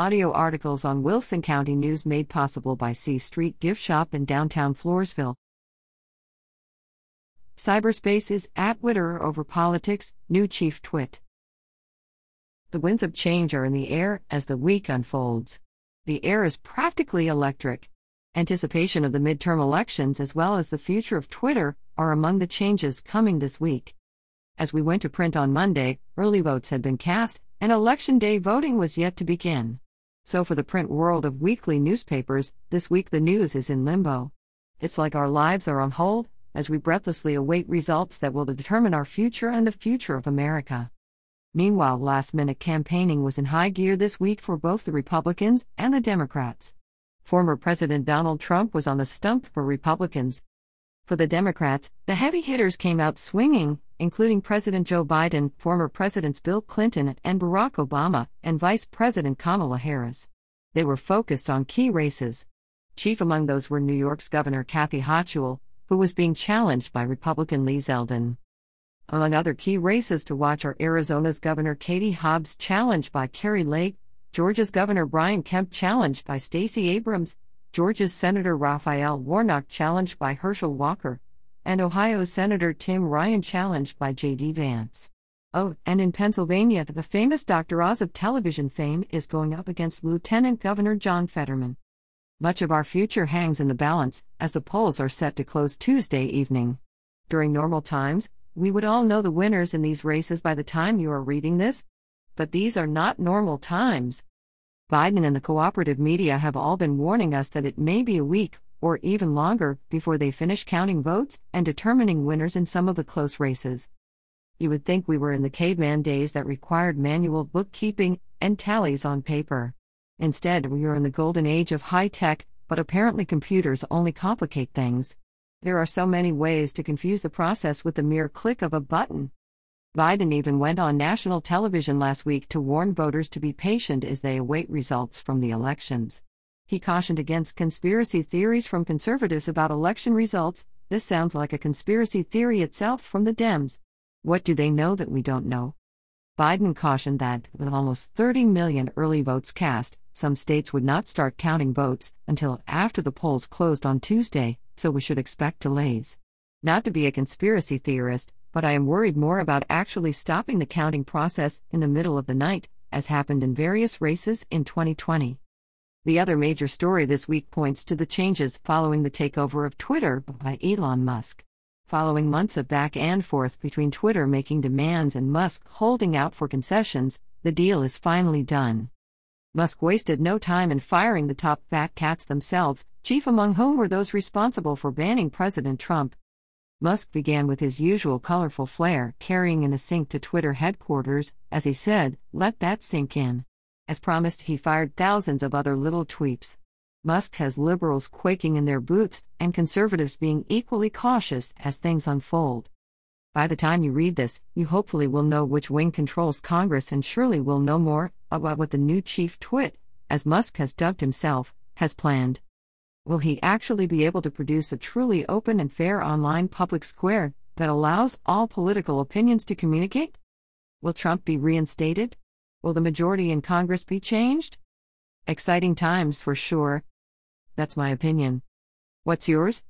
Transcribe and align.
Audio 0.00 0.32
articles 0.32 0.82
on 0.82 1.02
Wilson 1.02 1.42
County 1.42 1.76
News 1.76 2.06
made 2.06 2.30
possible 2.30 2.74
by 2.74 2.90
C 2.90 3.18
Street 3.18 3.60
Gift 3.60 3.78
Shop 3.78 4.14
in 4.14 4.24
downtown 4.24 4.72
Floresville. 4.72 5.34
Cyberspace 7.54 8.30
is 8.30 8.48
at 8.56 8.80
Twitter 8.80 9.22
over 9.22 9.44
politics, 9.44 10.14
new 10.26 10.48
chief 10.48 10.80
twit. 10.80 11.20
The 12.70 12.80
winds 12.80 13.02
of 13.02 13.12
change 13.12 13.52
are 13.52 13.66
in 13.66 13.74
the 13.74 13.90
air 13.90 14.22
as 14.30 14.46
the 14.46 14.56
week 14.56 14.88
unfolds. 14.88 15.60
The 16.06 16.24
air 16.24 16.44
is 16.44 16.56
practically 16.56 17.26
electric. 17.26 17.90
Anticipation 18.34 19.04
of 19.04 19.12
the 19.12 19.18
midterm 19.18 19.60
elections 19.60 20.18
as 20.18 20.34
well 20.34 20.56
as 20.56 20.70
the 20.70 20.78
future 20.78 21.18
of 21.18 21.28
Twitter 21.28 21.76
are 21.98 22.10
among 22.10 22.38
the 22.38 22.46
changes 22.46 23.00
coming 23.00 23.38
this 23.38 23.60
week. 23.60 23.94
As 24.56 24.72
we 24.72 24.80
went 24.80 25.02
to 25.02 25.10
print 25.10 25.36
on 25.36 25.52
Monday, 25.52 25.98
early 26.16 26.40
votes 26.40 26.70
had 26.70 26.80
been 26.80 26.96
cast, 26.96 27.38
and 27.60 27.70
election 27.70 28.18
day 28.18 28.38
voting 28.38 28.78
was 28.78 28.96
yet 28.96 29.14
to 29.18 29.24
begin. 29.24 29.78
So, 30.24 30.44
for 30.44 30.54
the 30.54 30.64
print 30.64 30.90
world 30.90 31.24
of 31.24 31.40
weekly 31.40 31.78
newspapers, 31.78 32.52
this 32.70 32.90
week 32.90 33.10
the 33.10 33.20
news 33.20 33.54
is 33.54 33.70
in 33.70 33.84
limbo. 33.84 34.32
It's 34.80 34.98
like 34.98 35.14
our 35.14 35.28
lives 35.28 35.68
are 35.68 35.80
on 35.80 35.90
hold 35.90 36.28
as 36.54 36.68
we 36.68 36.78
breathlessly 36.78 37.34
await 37.34 37.68
results 37.68 38.18
that 38.18 38.32
will 38.32 38.44
determine 38.44 38.94
our 38.94 39.04
future 39.04 39.48
and 39.48 39.66
the 39.66 39.72
future 39.72 40.16
of 40.16 40.26
America. 40.26 40.90
Meanwhile, 41.54 41.98
last 41.98 42.32
minute 42.32 42.60
campaigning 42.60 43.22
was 43.22 43.38
in 43.38 43.46
high 43.46 43.70
gear 43.70 43.96
this 43.96 44.20
week 44.20 44.40
for 44.40 44.56
both 44.56 44.84
the 44.84 44.92
Republicans 44.92 45.66
and 45.76 45.92
the 45.92 46.00
Democrats. 46.00 46.74
Former 47.22 47.56
President 47.56 48.04
Donald 48.04 48.40
Trump 48.40 48.74
was 48.74 48.86
on 48.86 48.98
the 48.98 49.04
stump 49.04 49.46
for 49.52 49.64
Republicans. 49.64 50.42
For 51.04 51.16
the 51.16 51.26
Democrats, 51.26 51.90
the 52.06 52.14
heavy 52.14 52.40
hitters 52.40 52.76
came 52.76 53.00
out 53.00 53.18
swinging, 53.18 53.80
including 54.00 54.40
President 54.40 54.86
Joe 54.86 55.04
Biden, 55.04 55.52
former 55.58 55.86
Presidents 55.86 56.40
Bill 56.40 56.62
Clinton 56.62 57.14
and 57.22 57.38
Barack 57.38 57.72
Obama, 57.72 58.28
and 58.42 58.58
Vice 58.58 58.86
President 58.86 59.38
Kamala 59.38 59.76
Harris. 59.76 60.26
They 60.72 60.84
were 60.84 60.96
focused 60.96 61.50
on 61.50 61.66
key 61.66 61.90
races. 61.90 62.46
Chief 62.96 63.20
among 63.20 63.44
those 63.44 63.68
were 63.68 63.78
New 63.78 63.92
York's 63.92 64.28
Governor 64.28 64.64
Kathy 64.64 65.02
Hochul, 65.02 65.60
who 65.88 65.98
was 65.98 66.14
being 66.14 66.32
challenged 66.32 66.94
by 66.94 67.02
Republican 67.02 67.66
Lee 67.66 67.76
Zeldin. 67.76 68.38
Among 69.10 69.34
other 69.34 69.52
key 69.52 69.76
races 69.76 70.24
to 70.24 70.34
watch 70.34 70.64
are 70.64 70.76
Arizona's 70.80 71.38
Governor 71.38 71.74
Katie 71.74 72.12
Hobbs 72.12 72.56
challenged 72.56 73.12
by 73.12 73.26
Kari 73.26 73.64
Lake, 73.64 73.96
Georgia's 74.32 74.70
Governor 74.70 75.04
Brian 75.04 75.42
Kemp 75.42 75.70
challenged 75.70 76.26
by 76.26 76.38
Stacey 76.38 76.88
Abrams, 76.88 77.36
Georgia's 77.70 78.14
Senator 78.14 78.56
Raphael 78.56 79.18
Warnock 79.18 79.68
challenged 79.68 80.18
by 80.18 80.32
Herschel 80.32 80.72
Walker, 80.72 81.20
and 81.64 81.80
Ohio's 81.80 82.32
Senator 82.32 82.72
Tim 82.72 83.04
Ryan 83.04 83.42
challenged 83.42 83.98
by 83.98 84.12
J.D. 84.12 84.52
Vance. 84.52 85.10
Oh, 85.52 85.74
and 85.84 86.00
in 86.00 86.12
Pennsylvania, 86.12 86.84
the 86.84 87.02
famous 87.02 87.44
Dr. 87.44 87.82
Oz 87.82 88.00
of 88.00 88.12
television 88.12 88.68
fame 88.68 89.04
is 89.10 89.26
going 89.26 89.52
up 89.52 89.68
against 89.68 90.04
Lieutenant 90.04 90.60
Governor 90.60 90.94
John 90.94 91.26
Fetterman. 91.26 91.76
Much 92.38 92.62
of 92.62 92.70
our 92.70 92.84
future 92.84 93.26
hangs 93.26 93.60
in 93.60 93.68
the 93.68 93.74
balance, 93.74 94.22
as 94.38 94.52
the 94.52 94.60
polls 94.60 95.00
are 95.00 95.08
set 95.08 95.36
to 95.36 95.44
close 95.44 95.76
Tuesday 95.76 96.24
evening. 96.24 96.78
During 97.28 97.52
normal 97.52 97.82
times, 97.82 98.30
we 98.54 98.70
would 98.70 98.84
all 98.84 99.02
know 99.02 99.22
the 99.22 99.30
winners 99.30 99.74
in 99.74 99.82
these 99.82 100.04
races 100.04 100.40
by 100.40 100.54
the 100.54 100.64
time 100.64 100.98
you 100.98 101.10
are 101.10 101.22
reading 101.22 101.58
this. 101.58 101.84
But 102.36 102.52
these 102.52 102.76
are 102.76 102.86
not 102.86 103.18
normal 103.18 103.58
times. 103.58 104.22
Biden 104.90 105.26
and 105.26 105.36
the 105.36 105.40
cooperative 105.40 105.98
media 105.98 106.38
have 106.38 106.56
all 106.56 106.76
been 106.76 106.98
warning 106.98 107.34
us 107.34 107.48
that 107.50 107.64
it 107.64 107.78
may 107.78 108.02
be 108.02 108.16
a 108.16 108.24
week, 108.24 108.58
or 108.80 108.98
even 109.02 109.34
longer, 109.34 109.78
before 109.88 110.18
they 110.18 110.30
finish 110.30 110.64
counting 110.64 111.02
votes 111.02 111.40
and 111.52 111.66
determining 111.66 112.24
winners 112.24 112.56
in 112.56 112.66
some 112.66 112.88
of 112.88 112.96
the 112.96 113.04
close 113.04 113.38
races. 113.40 113.88
You 114.58 114.70
would 114.70 114.84
think 114.84 115.08
we 115.08 115.18
were 115.18 115.32
in 115.32 115.42
the 115.42 115.50
caveman 115.50 116.02
days 116.02 116.32
that 116.32 116.46
required 116.46 116.98
manual 116.98 117.44
bookkeeping 117.44 118.20
and 118.40 118.58
tallies 118.58 119.04
on 119.04 119.22
paper. 119.22 119.74
Instead, 120.18 120.66
we 120.66 120.84
are 120.84 120.94
in 120.94 121.02
the 121.02 121.10
golden 121.10 121.46
age 121.46 121.72
of 121.72 121.82
high 121.82 122.08
tech, 122.08 122.46
but 122.68 122.78
apparently 122.78 123.24
computers 123.24 123.84
only 123.90 124.12
complicate 124.12 124.70
things. 124.74 125.16
There 125.62 125.78
are 125.78 125.86
so 125.86 126.06
many 126.06 126.32
ways 126.32 126.72
to 126.74 126.82
confuse 126.82 127.22
the 127.22 127.30
process 127.30 127.84
with 127.84 127.94
the 127.94 128.02
mere 128.02 128.28
click 128.28 128.62
of 128.62 128.72
a 128.72 128.80
button. 128.80 129.30
Biden 129.96 130.32
even 130.32 130.58
went 130.58 130.78
on 130.78 130.96
national 130.96 131.40
television 131.40 131.98
last 131.98 132.24
week 132.24 132.48
to 132.50 132.60
warn 132.60 132.94
voters 132.94 133.28
to 133.30 133.40
be 133.40 133.52
patient 133.52 134.04
as 134.04 134.20
they 134.20 134.36
await 134.36 134.70
results 134.70 135.20
from 135.20 135.40
the 135.40 135.50
elections. 135.50 136.22
He 136.70 136.78
cautioned 136.78 137.18
against 137.18 137.56
conspiracy 137.56 138.22
theories 138.22 138.68
from 138.68 138.84
conservatives 138.84 139.48
about 139.48 139.72
election 139.72 140.14
results. 140.14 140.68
This 140.88 141.02
sounds 141.02 141.34
like 141.34 141.52
a 141.52 141.58
conspiracy 141.58 142.22
theory 142.22 142.60
itself 142.60 143.02
from 143.02 143.24
the 143.24 143.34
Dems. 143.34 143.80
What 144.22 144.44
do 144.44 144.54
they 144.54 144.70
know 144.70 144.94
that 144.94 145.10
we 145.10 145.20
don't 145.20 145.46
know? 145.46 145.74
Biden 146.38 146.76
cautioned 146.76 147.18
that, 147.18 147.48
with 147.58 147.66
almost 147.66 148.12
30 148.14 148.44
million 148.44 148.92
early 148.94 149.20
votes 149.20 149.50
cast, 149.50 149.98
some 150.12 150.36
states 150.36 150.72
would 150.72 150.84
not 150.84 151.08
start 151.08 151.36
counting 151.36 151.74
votes 151.74 152.14
until 152.28 152.62
after 152.68 153.02
the 153.02 153.10
polls 153.10 153.48
closed 153.48 153.84
on 153.84 153.98
Tuesday, 153.98 154.56
so 154.76 154.92
we 154.92 155.00
should 155.00 155.18
expect 155.18 155.58
delays. 155.58 156.18
Not 156.62 156.84
to 156.84 156.92
be 156.92 157.04
a 157.04 157.10
conspiracy 157.10 157.78
theorist, 157.78 158.32
but 158.52 158.64
I 158.64 158.70
am 158.70 158.86
worried 158.86 159.16
more 159.16 159.40
about 159.40 159.64
actually 159.68 160.12
stopping 160.12 160.60
the 160.60 160.66
counting 160.66 161.02
process 161.02 161.60
in 161.72 161.80
the 161.80 161.88
middle 161.88 162.16
of 162.16 162.26
the 162.26 162.34
night, 162.36 162.68
as 162.92 163.08
happened 163.08 163.42
in 163.42 163.56
various 163.56 164.00
races 164.00 164.46
in 164.52 164.62
2020. 164.62 165.40
The 166.06 166.18
other 166.18 166.34
major 166.34 166.66
story 166.66 167.04
this 167.04 167.28
week 167.28 167.50
points 167.50 167.84
to 167.84 167.94
the 167.94 168.06
changes 168.06 168.58
following 168.64 169.02
the 169.02 169.10
takeover 169.10 169.66
of 169.66 169.76
Twitter 169.76 170.20
by 170.20 170.58
Elon 170.62 171.04
Musk. 171.04 171.44
Following 171.84 172.30
months 172.30 172.56
of 172.56 172.66
back 172.66 172.96
and 172.96 173.22
forth 173.22 173.60
between 173.60 173.90
Twitter 173.90 174.26
making 174.26 174.62
demands 174.62 175.14
and 175.14 175.30
Musk 175.30 175.68
holding 175.68 176.16
out 176.16 176.34
for 176.34 176.48
concessions, 176.48 177.20
the 177.42 177.52
deal 177.52 177.82
is 177.82 177.98
finally 177.98 178.42
done. 178.42 178.88
Musk 179.52 179.82
wasted 179.82 180.22
no 180.22 180.38
time 180.38 180.72
in 180.72 180.80
firing 180.80 181.26
the 181.26 181.34
top 181.34 181.60
fat 181.68 181.94
cats 181.94 182.24
themselves, 182.24 182.86
chief 183.02 183.26
among 183.26 183.56
whom 183.56 183.76
were 183.76 183.88
those 183.88 184.14
responsible 184.14 184.76
for 184.76 184.90
banning 184.90 185.28
President 185.28 185.78
Trump. 185.78 186.16
Musk 186.80 187.12
began 187.12 187.46
with 187.46 187.60
his 187.60 187.78
usual 187.78 188.18
colorful 188.18 188.64
flair, 188.64 189.14
carrying 189.18 189.64
in 189.64 189.74
a 189.74 189.78
sink 189.78 190.08
to 190.08 190.18
Twitter 190.18 190.54
headquarters, 190.54 191.34
as 191.52 191.64
he 191.64 191.74
said, 191.74 192.16
let 192.32 192.58
that 192.60 192.82
sink 192.82 193.18
in. 193.18 193.44
As 193.90 193.98
promised, 193.98 194.42
he 194.42 194.56
fired 194.56 194.94
thousands 194.94 195.42
of 195.42 195.52
other 195.52 195.76
little 195.76 196.06
tweeps. 196.06 196.56
Musk 197.02 197.34
has 197.38 197.58
liberals 197.58 198.06
quaking 198.06 198.54
in 198.54 198.64
their 198.64 198.80
boots 198.80 199.24
and 199.40 199.52
conservatives 199.52 200.16
being 200.16 200.44
equally 200.48 200.88
cautious 200.88 201.52
as 201.58 201.76
things 201.76 202.06
unfold. 202.06 202.70
By 203.34 203.48
the 203.48 203.56
time 203.56 203.82
you 203.82 203.90
read 203.90 204.14
this, 204.14 204.40
you 204.54 204.66
hopefully 204.66 205.08
will 205.08 205.24
know 205.24 205.44
which 205.44 205.70
wing 205.70 205.90
controls 205.90 206.38
Congress 206.38 206.92
and 206.92 207.04
surely 207.04 207.40
will 207.40 207.58
know 207.58 207.80
more 207.80 208.12
about 208.30 208.58
what 208.58 208.70
the 208.70 208.78
new 208.78 209.02
chief 209.02 209.40
twit, 209.40 209.76
as 210.08 210.24
Musk 210.24 210.58
has 210.58 210.72
dubbed 210.72 211.00
himself, 211.00 211.52
has 211.78 211.92
planned. 211.92 212.38
Will 213.04 213.18
he 213.18 213.42
actually 213.42 213.88
be 213.88 214.04
able 214.04 214.22
to 214.22 214.30
produce 214.30 214.70
a 214.70 214.76
truly 214.76 215.26
open 215.26 215.58
and 215.58 215.72
fair 215.72 216.00
online 216.00 216.46
public 216.46 216.84
square 216.84 217.34
that 217.56 217.68
allows 217.68 218.20
all 218.24 218.46
political 218.46 219.00
opinions 219.00 219.44
to 219.46 219.56
communicate? 219.56 220.16
Will 220.80 220.92
Trump 220.92 221.24
be 221.24 221.36
reinstated? 221.36 222.16
Will 222.62 222.74
the 222.74 222.80
majority 222.80 223.30
in 223.30 223.40
Congress 223.40 223.84
be 223.84 224.00
changed? 224.00 224.58
Exciting 225.26 225.74
times 225.74 226.22
for 226.22 226.34
sure. 226.34 226.84
That's 227.56 227.76
my 227.76 227.88
opinion. 227.88 228.42
What's 229.04 229.28
yours? 229.28 229.64